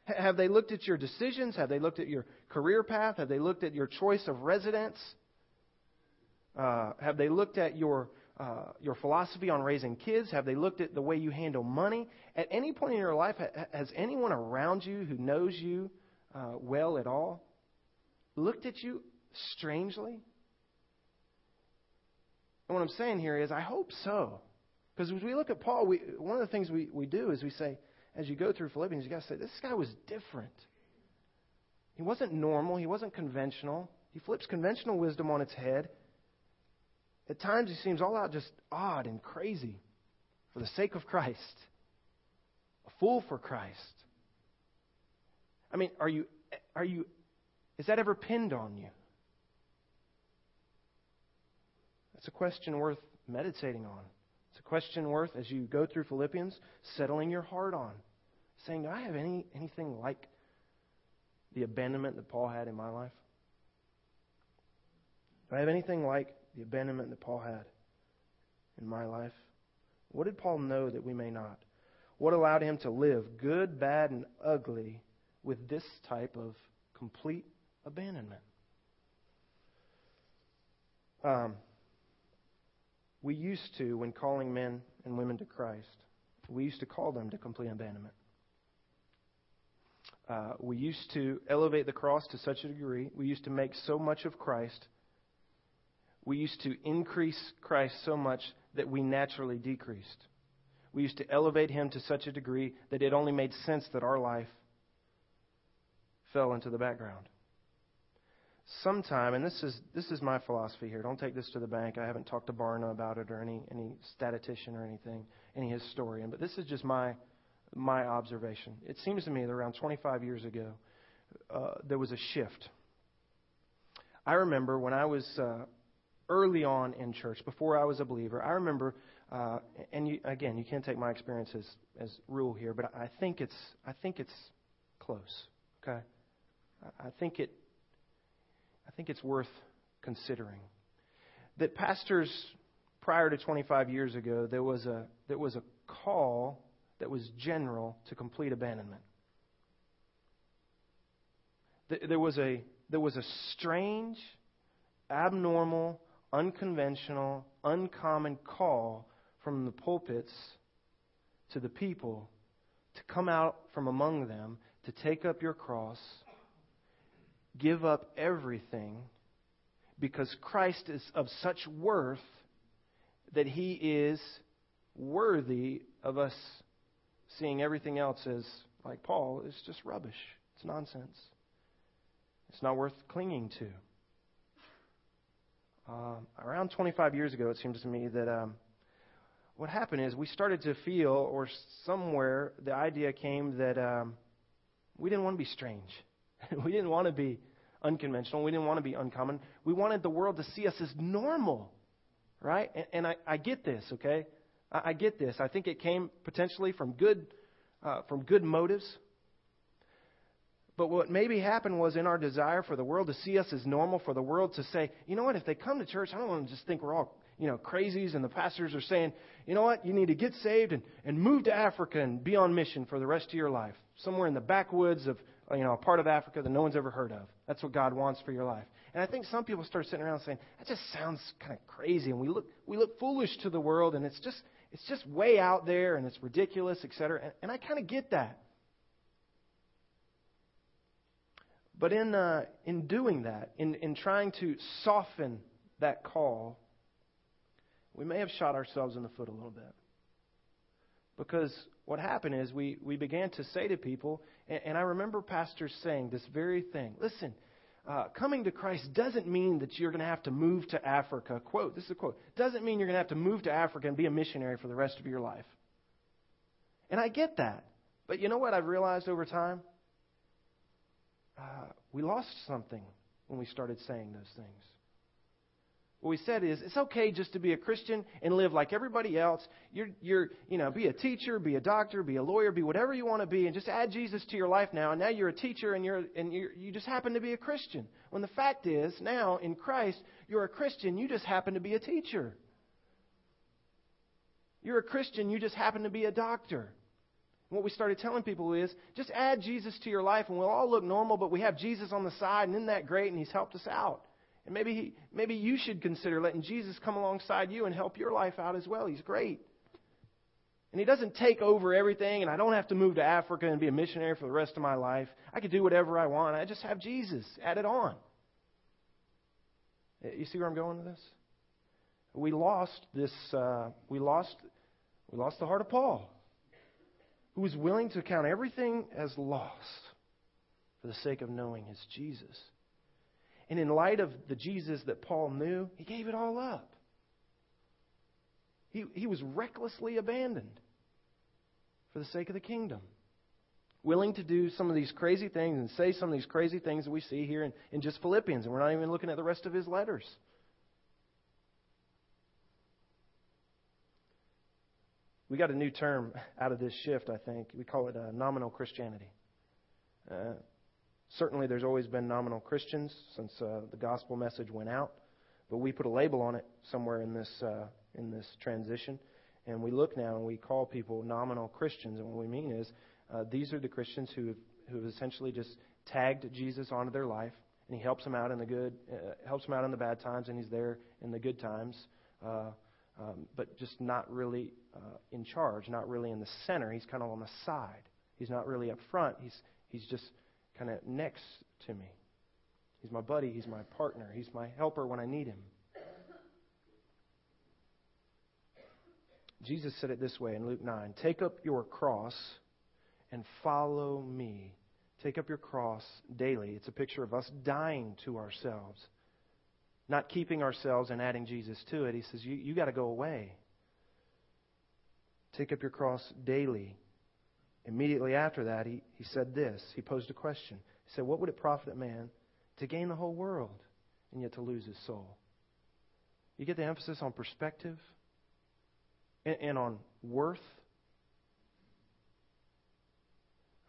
[0.06, 1.56] Have they looked at your decisions?
[1.56, 3.18] Have they looked at your career path?
[3.18, 4.98] Have they looked at your choice of residence?
[6.58, 8.10] Uh, have they looked at your
[8.42, 10.32] uh, your philosophy on raising kids?
[10.32, 12.08] Have they looked at the way you handle money?
[12.36, 13.36] At any point in your life,
[13.72, 15.92] has anyone around you who knows you
[16.34, 17.44] uh, well at all
[18.36, 19.04] looked at you
[19.54, 20.24] strangely?
[22.68, 24.42] And what I'm saying here is, I hope so.
[24.96, 27.44] Because as we look at Paul, we, one of the things we, we do is
[27.44, 27.78] we say,
[28.16, 30.50] as you go through Philippians, you got to say, this guy was different.
[31.94, 32.78] He wasn't normal.
[32.78, 33.92] He wasn't conventional.
[34.14, 35.90] He flips conventional wisdom on its head.
[37.30, 39.80] At times, he seems all out just odd and crazy
[40.54, 41.40] for the sake of Christ.
[42.88, 43.78] A fool for Christ.
[45.74, 46.26] I mean, are you,
[46.76, 47.06] are you,
[47.78, 48.88] is that ever pinned on you?
[52.14, 54.02] That's a question worth meditating on.
[54.52, 56.58] It's a question worth, as you go through Philippians,
[56.98, 57.94] settling your heart on.
[58.68, 60.28] Saying, Do I have any, anything like
[61.56, 63.12] the abandonment that Paul had in my life?
[65.50, 67.66] Do I have anything like the abandonment that Paul had
[68.80, 69.34] in my life?
[70.12, 71.58] What did Paul know that we may not?
[72.18, 75.02] What allowed him to live, good, bad, and ugly,
[75.44, 76.56] with this type of
[76.98, 77.46] complete
[77.86, 78.42] abandonment?
[81.24, 81.56] Um,
[83.22, 85.88] we used to, when calling men and women to Christ,
[86.48, 88.14] we used to call them to complete abandonment.
[90.28, 93.10] Uh, we used to elevate the cross to such a degree.
[93.16, 94.88] We used to make so much of Christ.
[96.26, 98.42] We used to increase Christ so much
[98.76, 100.26] that we naturally decreased.
[100.94, 104.04] We used to elevate him to such a degree that it only made sense that
[104.04, 104.48] our life
[106.34, 107.28] fell into the background
[108.84, 111.02] sometime, and this is this is my philosophy here.
[111.02, 111.98] Don't take this to the bank.
[111.98, 116.30] I haven't talked to Barna about it or any any statistician or anything, any historian,
[116.30, 117.14] but this is just my
[117.76, 118.74] my observation.
[118.88, 120.74] It seems to me that around 25 years ago,
[121.54, 122.70] uh, there was a shift.
[124.26, 125.66] I remember when I was uh,
[126.32, 128.42] early on in church, before I was a believer.
[128.42, 128.96] I remember,
[129.32, 129.60] uh,
[129.92, 131.66] and you, again, you can't take my experience as,
[132.00, 134.34] as rule here, but I think it's I think it's
[135.00, 135.44] close.
[135.84, 136.00] Okay,
[137.00, 137.52] I think it
[138.88, 139.48] I think it's worth
[140.02, 140.60] considering.
[141.58, 142.32] That pastors
[143.02, 146.64] prior to 25 years ago, there was a, there was a call
[147.00, 149.02] that was general to complete abandonment.
[152.08, 154.18] There was a, there was a strange,
[155.10, 156.00] abnormal,
[156.34, 159.08] unconventional, uncommon call
[159.44, 160.32] from the pulpits
[161.54, 162.30] to the people
[162.96, 166.00] to come out from among them, to take up your cross,
[167.58, 168.98] give up everything
[170.00, 172.20] because Christ is of such worth
[173.34, 174.20] that he is
[174.98, 176.34] worthy of us
[177.40, 178.46] seeing everything else as,
[178.84, 180.16] like Paul, is just rubbish.
[180.56, 181.18] It's nonsense.
[182.50, 183.68] It's not worth clinging to.
[185.92, 188.54] Um, around 25 years ago, it seems to me that um,
[189.58, 191.50] what happened is we started to feel, or
[191.86, 194.14] somewhere, the idea came that um,
[194.98, 195.90] we didn't want to be strange.
[196.64, 197.42] we didn't want to be
[197.84, 198.42] unconventional.
[198.42, 199.42] We didn't want to be uncommon.
[199.66, 201.70] We wanted the world to see us as normal,
[202.40, 202.72] right?
[202.74, 204.28] And, and I, I, get this, okay?
[204.72, 205.36] I, I, get this.
[205.42, 207.28] I think it came potentially from good,
[207.84, 208.86] uh, from good motives.
[210.82, 213.68] But what maybe happened was in our desire for the world to see us as
[213.68, 216.18] normal, for the world to say, you know what, if they come to church, I
[216.18, 218.82] don't want them to just think we're all you know, crazies and the pastors are
[218.82, 219.14] saying,
[219.46, 222.36] you know what, you need to get saved and, and move to Africa and be
[222.36, 223.76] on mission for the rest of your life.
[223.98, 225.20] Somewhere in the backwoods of,
[225.52, 227.28] you know, a part of Africa that no one's ever heard of.
[227.48, 228.66] That's what God wants for your life.
[228.96, 232.10] And I think some people start sitting around saying, that just sounds kind of crazy.
[232.10, 234.42] And we look, we look foolish to the world and it's just,
[234.72, 237.20] it's just way out there and it's ridiculous, etc.
[237.22, 238.40] And, and I kind of get that.
[241.82, 245.40] But in, uh, in doing that, in, in trying to soften
[245.80, 246.60] that call,
[247.96, 249.74] we may have shot ourselves in the foot a little bit.
[251.18, 251.52] Because
[251.86, 255.76] what happened is we, we began to say to people, and, and I remember pastors
[255.82, 257.34] saying this very thing listen,
[257.90, 261.42] uh, coming to Christ doesn't mean that you're going to have to move to Africa.
[261.44, 262.22] Quote, this is a quote.
[262.36, 264.68] Doesn't mean you're going to have to move to Africa and be a missionary for
[264.68, 265.46] the rest of your life.
[266.92, 267.66] And I get that.
[268.06, 269.62] But you know what I've realized over time?
[271.42, 272.84] Uh, we lost something
[273.28, 274.64] when we started saying those things.
[276.02, 279.20] What we said is it's okay just to be a Christian and live like everybody
[279.20, 279.48] else.
[279.72, 282.92] You're, you're, you know, be a teacher, be a doctor, be a lawyer, be whatever
[282.92, 284.92] you want to be, and just add Jesus to your life now.
[284.92, 287.38] And now you're a teacher and you're and you're, you just happen to be a
[287.38, 287.88] Christian.
[288.10, 290.98] When the fact is, now in Christ, you're a Christian.
[290.98, 292.36] You just happen to be a teacher.
[294.64, 295.30] You're a Christian.
[295.30, 296.74] You just happen to be a doctor.
[297.52, 300.70] What we started telling people is just add Jesus to your life, and we'll all
[300.70, 303.12] look normal, but we have Jesus on the side, and isn't that great?
[303.12, 304.02] And He's helped us out.
[304.46, 308.12] And maybe, he, maybe you should consider letting Jesus come alongside you and help your
[308.12, 308.88] life out as well.
[308.88, 309.42] He's great.
[310.72, 313.60] And he doesn't take over everything, and I don't have to move to Africa and
[313.60, 315.10] be a missionary for the rest of my life.
[315.34, 316.36] I can do whatever I want.
[316.36, 317.26] I just have Jesus.
[317.44, 317.96] added on.
[320.18, 321.00] You see where I'm going with this?
[322.14, 323.12] We lost this.
[323.34, 324.36] Uh, we lost.
[325.12, 326.10] We lost the heart of Paul,
[327.36, 329.82] who was willing to count everything as lost
[330.82, 332.38] for the sake of knowing his Jesus.
[333.50, 336.72] And in light of the Jesus that Paul knew, he gave it all up.
[338.72, 340.60] He, he was recklessly abandoned
[341.94, 342.80] for the sake of the kingdom.
[343.84, 346.86] Willing to do some of these crazy things and say some of these crazy things
[346.86, 349.24] that we see here in, in just Philippians, and we're not even looking at the
[349.24, 350.06] rest of his letters.
[355.32, 357.48] We got a new term out of this shift, I think.
[357.54, 359.10] We call it uh, nominal Christianity.
[360.12, 360.34] Uh,
[361.18, 364.92] Certainly, there's always been nominal Christians since uh, the gospel message went out.
[365.50, 369.00] But we put a label on it somewhere in this, uh, in this transition.
[369.48, 372.00] And we look now and we call people nominal Christians.
[372.00, 372.70] And what we mean is
[373.14, 374.38] uh, these are the Christians who have,
[374.70, 377.34] who have essentially just tagged Jesus onto their life.
[377.70, 380.02] And he helps them out in the good, uh, helps them out in the bad
[380.02, 381.78] times, and he's there in the good times.
[383.00, 386.72] Um, but just not really uh, in charge, not really in the center.
[386.72, 387.84] He's kind of on the side.
[388.18, 389.16] He's not really up front.
[389.22, 389.36] He's
[389.70, 390.04] he's just
[390.58, 391.24] kind of next
[391.68, 391.90] to me.
[392.82, 393.32] He's my buddy.
[393.32, 394.12] He's my partner.
[394.14, 395.40] He's my helper when I need him.
[399.44, 402.16] Jesus said it this way in Luke 9 Take up your cross
[403.12, 404.56] and follow me.
[405.04, 405.84] Take up your cross
[406.16, 406.52] daily.
[406.52, 408.80] It's a picture of us dying to ourselves,
[409.92, 411.94] not keeping ourselves and adding Jesus to it.
[411.94, 413.34] He says, You, you got to go away.
[415.38, 416.78] Take up your cross daily.
[417.66, 419.62] Immediately after that, he, he said this.
[419.76, 420.58] He posed a question.
[420.86, 422.10] He said, What would it profit a man
[422.58, 423.62] to gain the whole world
[424.14, 425.18] and yet to lose his soul?
[426.38, 427.78] You get the emphasis on perspective
[429.26, 430.40] and, and on worth.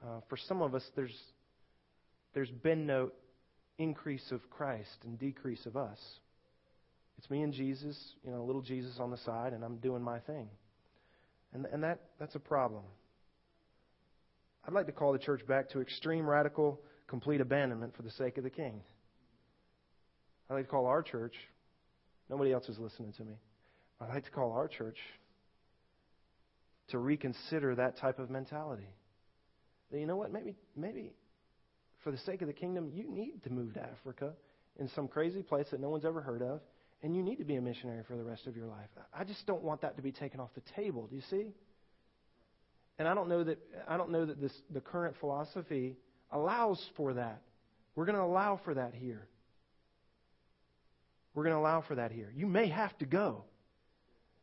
[0.03, 1.17] Uh, for some of us, there's,
[2.33, 3.11] there's been no
[3.79, 5.99] increase of Christ and decrease of us.
[7.19, 10.19] It's me and Jesus, you know, little Jesus on the side, and I'm doing my
[10.21, 10.49] thing.
[11.53, 12.83] And, and that, that's a problem.
[14.67, 18.39] I'd like to call the church back to extreme, radical, complete abandonment for the sake
[18.39, 18.81] of the king.
[20.49, 21.35] I'd like to call our church,
[22.31, 23.35] nobody else is listening to me.
[24.01, 24.99] I'd like to call our church
[26.89, 28.89] to reconsider that type of mentality.
[29.93, 30.33] You know what?
[30.33, 31.13] Maybe, maybe
[32.03, 34.33] for the sake of the kingdom, you need to move to Africa
[34.79, 36.61] in some crazy place that no one's ever heard of,
[37.03, 38.89] and you need to be a missionary for the rest of your life.
[39.13, 41.07] I just don't want that to be taken off the table.
[41.09, 41.53] Do you see?
[42.99, 45.97] And I don't know that I don't know that this the current philosophy
[46.31, 47.43] allows for that.
[47.95, 49.27] We're going to allow for that here.
[51.35, 52.33] We're going to allow for that here.
[52.35, 53.45] You may have to go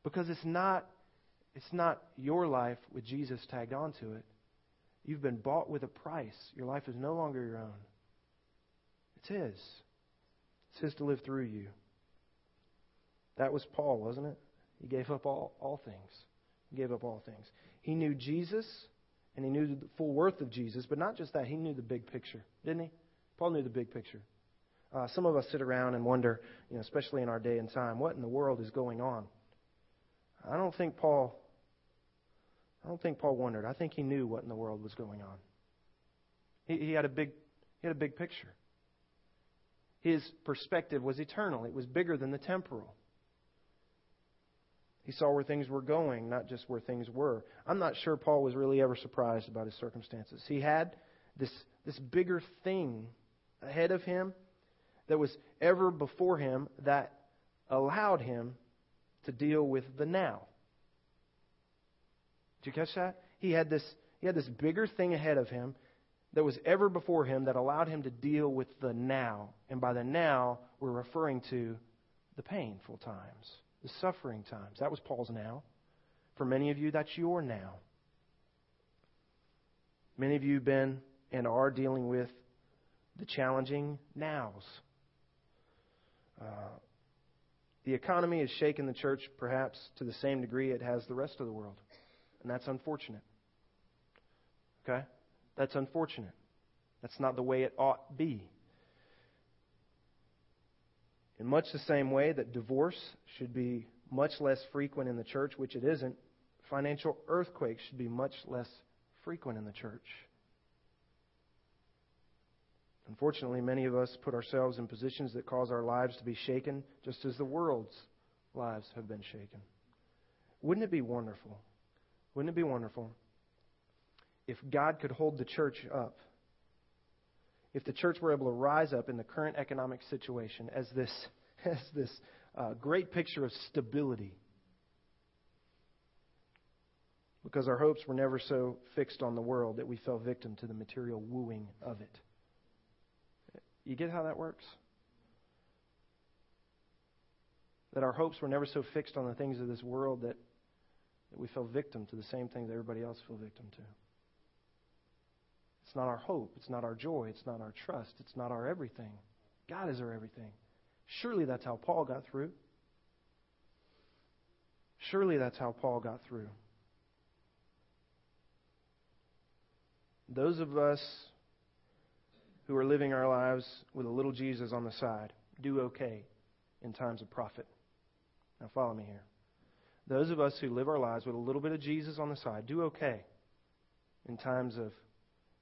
[0.04, 0.86] because it's not
[1.56, 4.24] it's not your life with Jesus tagged onto it.
[5.10, 6.36] You've been bought with a price.
[6.56, 7.74] Your life is no longer your own.
[9.18, 9.60] It's His.
[10.72, 11.66] It's His to live through you.
[13.38, 14.38] That was Paul, wasn't it?
[14.80, 16.12] He gave up all, all things.
[16.70, 17.44] He gave up all things.
[17.82, 18.68] He knew Jesus
[19.36, 21.82] and he knew the full worth of Jesus, but not just that, he knew the
[21.82, 22.92] big picture, didn't he?
[23.40, 24.22] Paul knew the big picture.
[24.94, 27.74] Uh, some of us sit around and wonder, you know, especially in our day and
[27.74, 29.24] time, what in the world is going on?
[30.48, 31.39] I don't think Paul
[32.84, 33.66] I don't think Paul wondered.
[33.66, 35.38] I think he knew what in the world was going on.
[36.66, 37.32] He, he had a big
[37.82, 38.54] he had a big picture.
[40.02, 41.66] His perspective was eternal.
[41.66, 42.94] It was bigger than the temporal.
[45.04, 47.44] He saw where things were going, not just where things were.
[47.66, 50.44] I'm not sure Paul was really ever surprised about his circumstances.
[50.48, 50.96] He had
[51.38, 51.52] this,
[51.86, 53.08] this bigger thing
[53.62, 54.34] ahead of him
[55.08, 57.14] that was ever before him that
[57.70, 58.56] allowed him
[59.26, 60.44] to deal with the now.
[62.62, 63.22] Did you catch that?
[63.40, 63.84] He had this,
[64.20, 65.76] he had this bigger thing ahead of him
[66.34, 69.50] that was ever before him that allowed him to deal with the now.
[69.70, 71.76] And by the now, we're referring to
[72.36, 73.48] the painful times
[73.84, 74.78] the suffering times.
[74.80, 75.64] That was Paul's now.
[76.38, 77.76] For many of you, that's your now.
[80.18, 81.00] Many of you have been
[81.32, 82.30] and are dealing with
[83.18, 84.64] the challenging nows.
[86.42, 86.46] Uh,
[87.86, 91.36] the economy has shaken the church perhaps to the same degree it has the rest
[91.40, 91.76] of the world.
[92.42, 93.22] And that's unfortunate.
[94.88, 95.04] Okay?
[95.58, 96.34] That's unfortunate.
[97.02, 98.44] That's not the way it ought be.
[101.40, 103.00] In much the same way that divorce
[103.38, 106.16] should be much less frequent in the church, which it isn't,
[106.70, 108.68] financial earthquakes should be much less
[109.24, 110.04] frequent in the church.
[113.08, 116.84] Unfortunately, many of us put ourselves in positions that cause our lives to be shaken
[117.04, 117.96] just as the world's
[118.54, 119.62] lives have been shaken.
[120.62, 121.58] Wouldn't it be wonderful?
[122.36, 123.12] Wouldn't it be wonderful
[124.48, 126.20] if God could hold the church up
[127.74, 131.12] if the church were able to rise up in the current economic situation as this,
[131.66, 132.12] as this
[132.58, 134.34] uh, great picture of stability.
[137.44, 140.68] Because our hopes were never so fixed on the world that we fell victim to
[140.68, 142.20] the material wooing of it.
[143.86, 144.66] You get how that works?
[147.94, 150.36] That our hopes were never so fixed on the things of this world that,
[151.32, 153.82] that we fell victim to the same things everybody else fell victim to.
[155.86, 156.54] It's not our hope.
[156.56, 157.28] It's not our joy.
[157.30, 158.12] It's not our trust.
[158.20, 159.12] It's not our everything.
[159.68, 160.52] God is our everything.
[161.22, 162.52] Surely that's how Paul got through.
[165.10, 166.50] Surely that's how Paul got through.
[170.28, 171.02] Those of us
[172.68, 173.66] who are living our lives
[173.96, 176.24] with a little Jesus on the side do okay
[176.84, 177.66] in times of profit.
[178.62, 179.24] Now, follow me here.
[180.10, 182.36] Those of us who live our lives with a little bit of Jesus on the
[182.36, 183.22] side do okay
[184.28, 184.92] in times of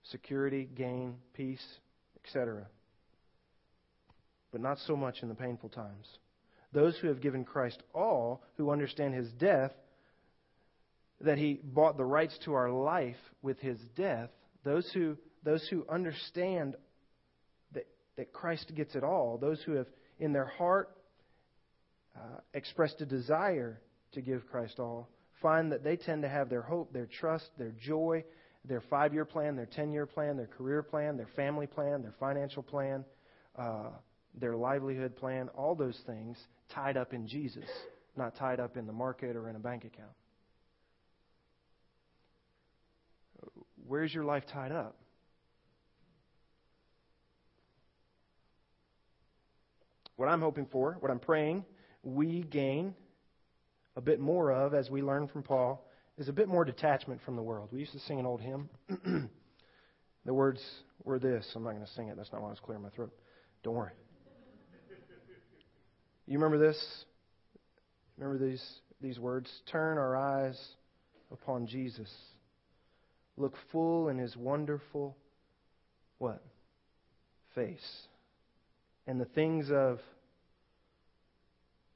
[0.03, 1.65] security, gain, peace,
[2.23, 2.65] etc.
[4.53, 6.07] But not so much in the painful times.
[6.71, 9.71] Those who have given Christ all, who understand his death,
[11.19, 14.29] that he bought the rights to our life with his death,
[14.63, 16.75] those who, those who understand
[17.73, 19.88] that, that Christ gets it all, those who have
[20.19, 20.89] in their heart
[22.15, 23.81] uh, expressed a desire
[24.17, 25.08] to give Christ all,
[25.41, 28.23] find that they tend to have their hope, their trust, their joy,
[28.65, 32.15] their five year plan, their 10 year plan, their career plan, their family plan, their
[32.19, 33.06] financial plan,
[33.58, 33.89] uh,
[34.39, 36.38] their livelihood plan, all those things
[36.69, 37.69] tied up in Jesus,
[38.17, 40.12] not tied up in the market or in a bank account.
[43.88, 44.97] Where's your life tied up?
[50.15, 51.63] What I'm hoping for, what I'm praying,
[52.03, 52.95] we gain
[53.97, 55.83] a bit more of as we learn from Paul
[56.19, 57.69] is a bit more detachment from the world.
[57.71, 58.69] We used to sing an old hymn.
[60.25, 60.62] the words
[61.03, 61.45] were this.
[61.55, 62.15] I'm not going to sing it.
[62.15, 63.12] That's not why I was clearing my throat.
[63.63, 63.91] Don't worry.
[66.27, 67.05] You remember this?
[68.17, 68.63] Remember these,
[69.01, 69.49] these words?
[69.71, 70.60] Turn our eyes
[71.31, 72.12] upon Jesus.
[73.36, 75.17] Look full in his wonderful
[76.19, 76.43] what?
[77.55, 78.07] Face.
[79.07, 79.99] And the things of,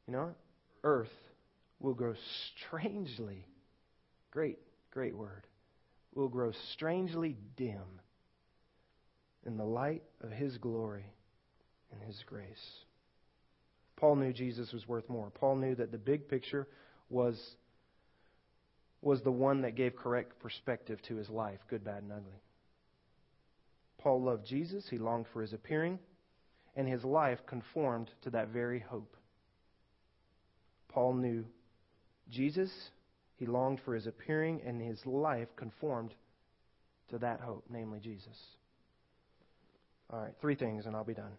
[0.07, 0.31] you know,
[0.83, 1.09] earth
[1.81, 2.13] will grow
[2.67, 3.45] strangely,
[4.29, 4.59] great,
[4.91, 5.47] great word,
[6.13, 8.01] will grow strangely dim
[9.45, 11.05] in the light of his glory
[11.91, 12.45] and his grace.
[13.97, 15.29] Paul knew Jesus was worth more.
[15.29, 16.67] Paul knew that the big picture
[17.09, 17.39] was,
[19.01, 22.41] was the one that gave correct perspective to his life, good, bad, and ugly.
[23.99, 24.87] Paul loved Jesus.
[24.89, 25.99] He longed for his appearing,
[26.75, 29.15] and his life conformed to that very hope.
[30.89, 31.45] Paul knew
[32.31, 32.71] Jesus.
[33.37, 36.13] He longed for his appearing, and his life conformed
[37.09, 38.37] to that hope, namely Jesus.
[40.11, 41.31] All right, three things, and I'll be done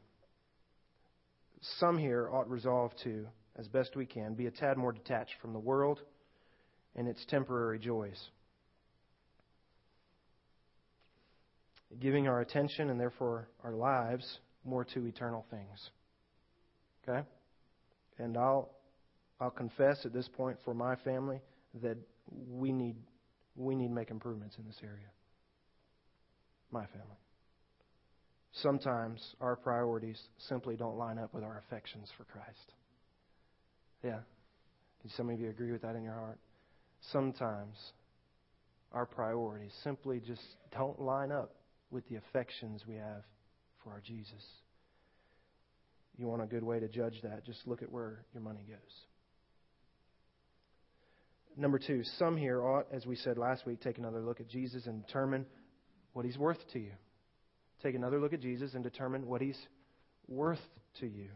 [1.63, 3.27] some here ought resolve to,
[3.57, 6.01] as best we can, be a tad more detached from the world
[6.97, 8.21] and its temporary joys.
[12.01, 15.91] Giving our attention and therefore our lives more to eternal things.
[17.07, 17.27] Okay?
[18.19, 18.71] And I'll
[19.41, 21.41] I'll confess at this point for my family
[21.83, 21.97] that
[22.49, 22.97] we need
[23.55, 25.11] we need to make improvements in this area.
[26.71, 27.17] My family
[28.53, 32.73] sometimes our priorities simply don't line up with our affections for Christ.
[34.03, 34.21] Yeah.
[35.01, 36.39] Can some of you agree with that in your heart?
[37.13, 37.77] Sometimes
[38.93, 40.43] our priorities simply just
[40.77, 41.55] don't line up
[41.91, 43.23] with the affections we have
[43.83, 44.45] for our Jesus.
[46.17, 47.45] You want a good way to judge that?
[47.45, 48.79] Just look at where your money goes.
[51.57, 54.87] Number two, some here ought, as we said last week, take another look at Jesus
[54.87, 55.47] and determine
[56.13, 56.93] what he's worth to you
[57.83, 59.59] take another look at Jesus and determine what he's
[60.29, 60.61] worth
[61.01, 61.29] to you.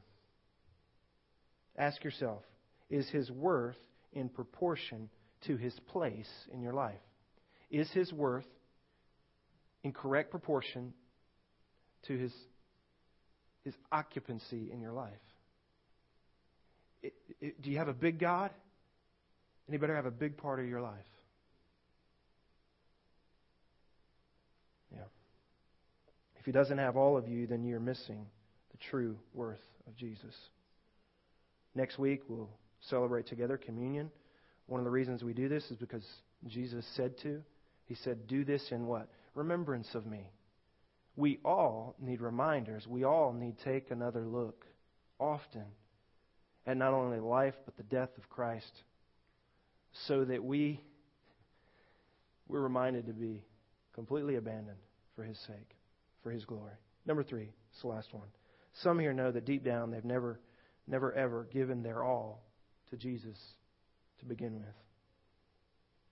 [1.76, 2.42] Ask yourself
[2.88, 3.76] is his worth
[4.12, 5.10] in proportion
[5.46, 7.00] to his place in your life?
[7.68, 8.46] Is his worth
[9.82, 10.94] in correct proportion
[12.06, 12.32] to his,
[13.64, 15.12] his occupancy in your life?
[17.02, 18.52] It, it, do you have a big God?
[19.66, 20.94] And he better have a big part of your life.
[24.92, 25.04] Yeah.
[26.38, 28.26] If He doesn't have all of you, then you're missing
[28.70, 30.34] the true worth of Jesus.
[31.74, 32.48] Next week, we'll
[32.88, 34.10] celebrate together communion.
[34.66, 36.04] One of the reasons we do this is because
[36.46, 37.42] Jesus said to.
[37.86, 39.08] He said, Do this in what?
[39.34, 40.30] Remembrance of me.
[41.16, 42.86] We all need reminders.
[42.86, 44.64] We all need to take another look
[45.18, 45.64] often
[46.66, 48.70] at not only life but the death of Christ
[50.06, 50.80] so that we
[52.48, 53.44] we're reminded to be
[53.94, 54.78] completely abandoned
[55.14, 55.76] for his sake
[56.26, 56.72] for His glory.
[57.06, 58.26] Number three, it's the last one.
[58.82, 60.40] Some here know that deep down they've never,
[60.88, 62.42] never ever given their all
[62.90, 63.38] to Jesus
[64.18, 64.74] to begin with.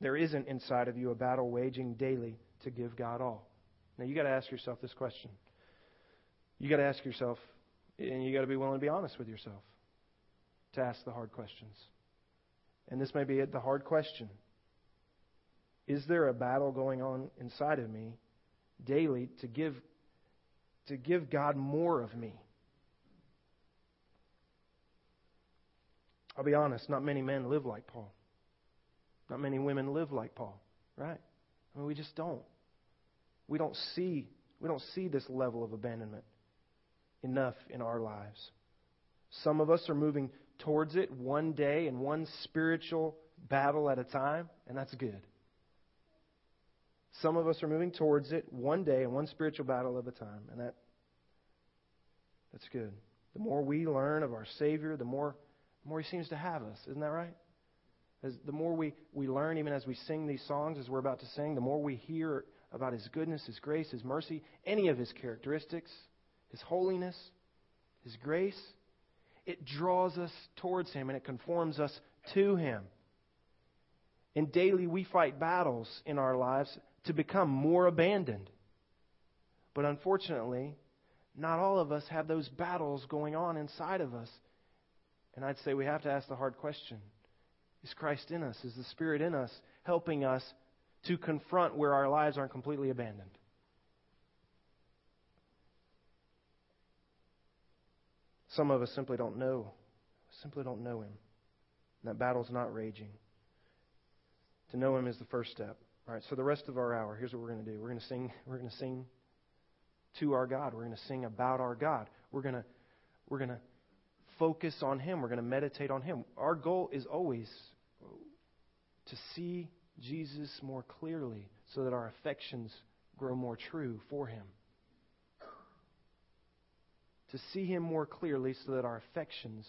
[0.01, 3.51] There isn't inside of you a battle waging daily to give God all.
[3.99, 5.31] Now you got to ask yourself this question.
[6.61, 7.39] You got to ask yourself,
[7.99, 9.65] and you got to be willing to be honest with yourself
[10.75, 11.75] to ask the hard questions.
[12.91, 14.28] And this may be the hard question.
[15.87, 18.14] Is there a battle going on inside of me
[18.85, 19.74] daily to give
[20.89, 22.35] to give God more of me.
[26.37, 28.12] I'll be honest, not many men live like Paul.
[29.30, 30.61] Not many women live like Paul,
[30.97, 31.18] right?
[31.74, 32.43] I mean, we just don't.
[33.49, 34.28] We don't see
[34.61, 36.24] we don't see this level of abandonment
[37.22, 38.51] enough in our lives.
[39.43, 40.30] Some of us are moving
[40.65, 43.17] towards it one day and one spiritual
[43.49, 45.21] battle at a time, and that's good.
[47.21, 50.11] Some of us are moving towards it one day and one spiritual battle at a
[50.11, 50.75] time, and that
[52.53, 52.93] that's good.
[53.35, 55.37] The more we learn of our Savior, the more
[55.83, 56.79] the more He seems to have us.
[56.89, 57.35] Isn't that right?
[58.23, 61.21] As the more we, we learn, even as we sing these songs, as we're about
[61.21, 64.97] to sing, the more we hear about His goodness, His grace, His mercy, any of
[64.97, 65.91] His characteristics,
[66.49, 67.17] His holiness,
[68.03, 68.59] His grace,
[69.47, 71.93] it draws us towards Him and it conforms us
[72.35, 72.83] to Him.
[74.37, 78.51] And daily we fight battles in our lives to become more abandoned.
[79.75, 80.75] But unfortunately,
[81.37, 84.29] not all of us have those battles going on inside of us.
[85.37, 86.99] And I'd say we have to ask the hard question
[87.83, 88.57] Is Christ in us?
[88.65, 89.51] Is the Spirit in us
[89.83, 90.43] helping us
[91.07, 93.31] to confront where our lives aren't completely abandoned?
[98.57, 99.73] Some of us simply don't know.
[100.43, 101.13] Simply don't know Him.
[102.03, 103.11] And that battle's not raging.
[104.71, 105.77] To know Him is the first step.
[106.07, 107.79] All right, so the rest of our hour, here's what we're going to do.
[107.81, 108.33] We're going to sing.
[108.47, 109.07] We're going to sing
[110.21, 110.75] to our God.
[110.75, 112.09] We're going to sing about our God.
[112.31, 112.65] We're going to
[113.29, 113.61] we're going to
[114.39, 115.23] focus on Him.
[115.23, 116.25] We're going to meditate on Him.
[116.37, 117.49] Our goal is always
[119.07, 119.69] to see
[120.01, 122.73] Jesus more clearly, so that our affections
[123.17, 124.43] grow more true for Him
[127.35, 129.66] to see him more clearly so that our affections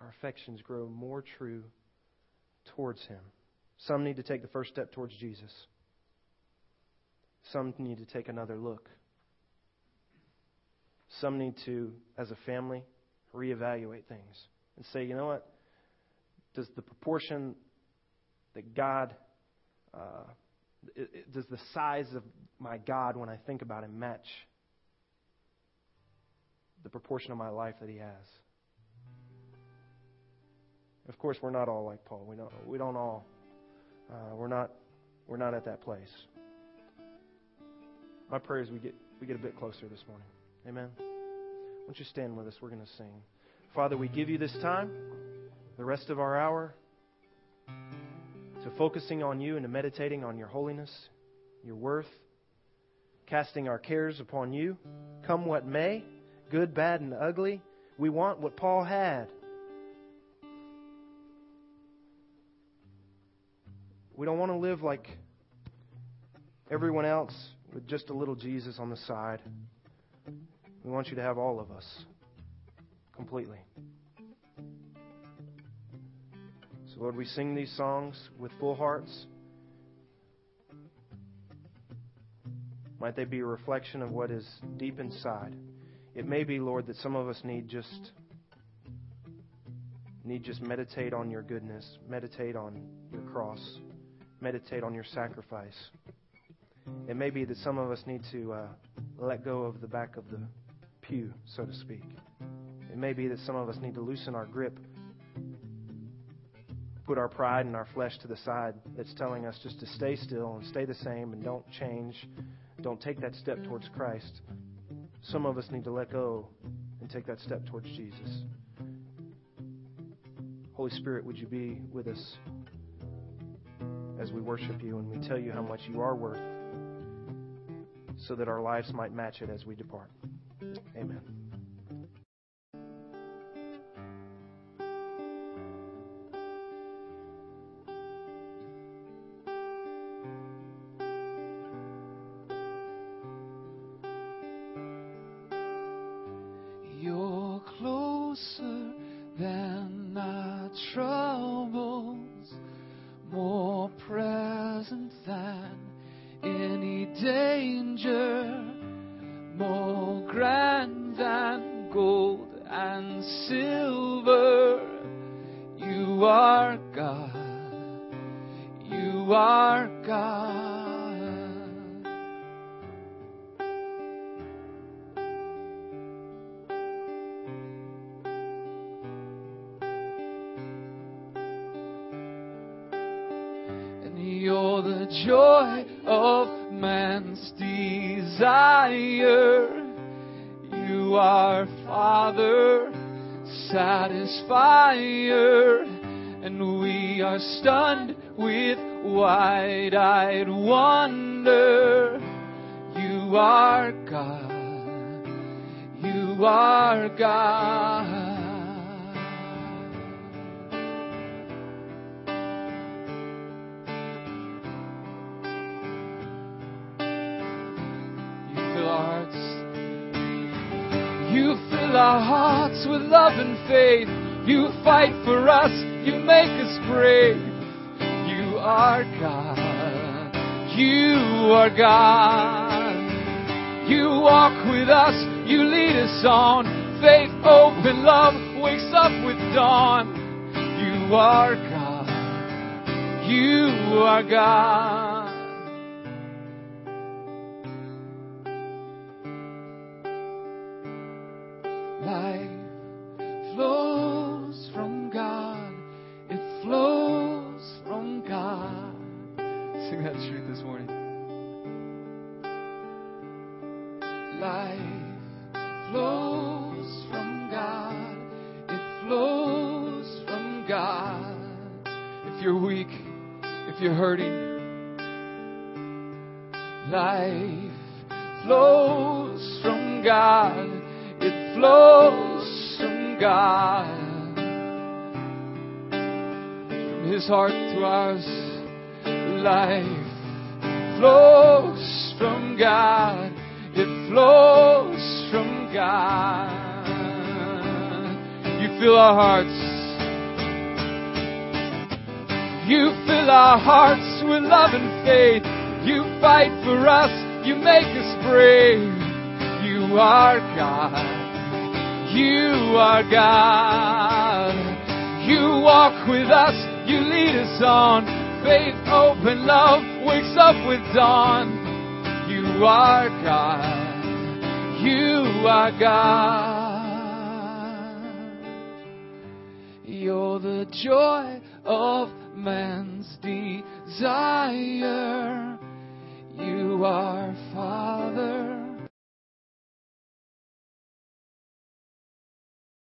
[0.00, 1.62] our affections grow more true
[2.74, 3.20] towards him.
[3.78, 5.50] Some need to take the first step towards Jesus.
[7.52, 8.88] Some need to take another look.
[11.20, 12.82] Some need to, as a family,
[13.34, 14.36] reevaluate things
[14.76, 15.46] and say, you know what?
[16.54, 17.54] Does the proportion
[18.54, 19.14] that God,
[19.92, 20.24] uh,
[21.32, 22.22] does the size of
[22.58, 24.26] my God when I think about Him match
[26.94, 28.26] proportion of my life that He has.
[31.08, 32.24] Of course, we're not all like Paul.
[32.24, 32.52] We don't.
[32.68, 33.26] We don't all.
[34.08, 34.70] Uh, we're not.
[35.26, 36.12] We're not at that place.
[38.30, 40.26] My prayer is we get we get a bit closer this morning.
[40.68, 40.88] Amen.
[40.96, 42.54] Why don't you stand with us?
[42.62, 43.10] We're going to sing.
[43.74, 44.92] Father, we give you this time,
[45.76, 46.76] the rest of our hour,
[47.66, 50.92] to focusing on you and to meditating on your holiness,
[51.64, 52.06] your worth,
[53.26, 54.76] casting our cares upon you.
[55.26, 56.04] Come what may
[56.50, 57.62] good, bad, and ugly.
[57.98, 59.28] We want what Paul had.
[64.16, 65.08] We don't want to live like
[66.70, 67.34] everyone else
[67.72, 69.40] with just a little Jesus on the side.
[70.84, 71.84] We want you to have all of us
[73.16, 73.58] completely.
[76.86, 79.26] So, Lord, we sing these songs with full hearts.
[83.00, 85.54] Might they be a reflection of what is deep inside.
[86.14, 88.12] It may be, Lord, that some of us need just
[90.24, 92.80] need just meditate on your goodness, meditate on
[93.12, 93.60] your cross,
[94.40, 95.76] meditate on your sacrifice.
[97.08, 98.66] It may be that some of us need to uh,
[99.18, 100.38] let go of the back of the
[101.02, 102.04] pew, so to speak.
[102.90, 104.78] It may be that some of us need to loosen our grip,
[107.06, 110.16] put our pride and our flesh to the side that's telling us just to stay
[110.16, 112.28] still and stay the same and don't change,
[112.82, 114.40] don't take that step towards Christ.
[115.24, 116.46] Some of us need to let go
[117.00, 118.42] and take that step towards Jesus.
[120.74, 122.36] Holy Spirit, would you be with us
[124.20, 126.40] as we worship you and we tell you how much you are worth
[128.18, 130.10] so that our lives might match it as we depart?
[130.96, 131.33] Amen.
[185.22, 188.88] joy of man's desire.
[190.88, 192.90] You are Father,
[193.72, 194.84] satisfier,
[196.44, 202.20] and we are stunned with wide eyed wonder.
[202.96, 205.28] You are God,
[206.02, 208.23] you are God.
[222.14, 224.06] Our hearts with love and faith.
[224.46, 225.72] You fight for us.
[226.06, 227.42] You make us brave.
[228.30, 230.30] You are God.
[230.78, 232.94] You are God.
[233.90, 235.16] You walk with us.
[235.48, 236.66] You lead us on.
[237.02, 240.14] Faith, hope, and love wakes up with dawn.
[240.54, 243.26] You are God.
[243.28, 245.03] You are God.
[264.40, 268.16] Life flows from God.
[268.68, 271.36] It flows from God.
[272.26, 272.88] If you're weak,
[273.42, 274.54] if you're hurting,
[276.90, 277.72] life
[278.44, 280.68] flows from God.
[281.20, 284.36] It flows from God.
[285.90, 288.26] From His heart to ours,
[289.42, 293.33] life flows from God.
[294.14, 296.46] Flows from God.
[298.62, 299.58] You fill our hearts.
[302.70, 305.42] You fill our hearts with love and faith.
[305.82, 307.10] You fight for us.
[307.44, 308.86] You make us brave.
[309.66, 310.94] You are God.
[312.14, 314.54] You are God.
[315.26, 316.54] You walk with us.
[316.88, 318.06] You lead us on.
[318.44, 321.50] Faith, hope, and love wakes up with dawn.
[322.30, 323.73] You are God.
[324.84, 326.74] You are God.
[329.86, 334.48] You're the joy of man's desire.
[336.36, 338.63] You are Father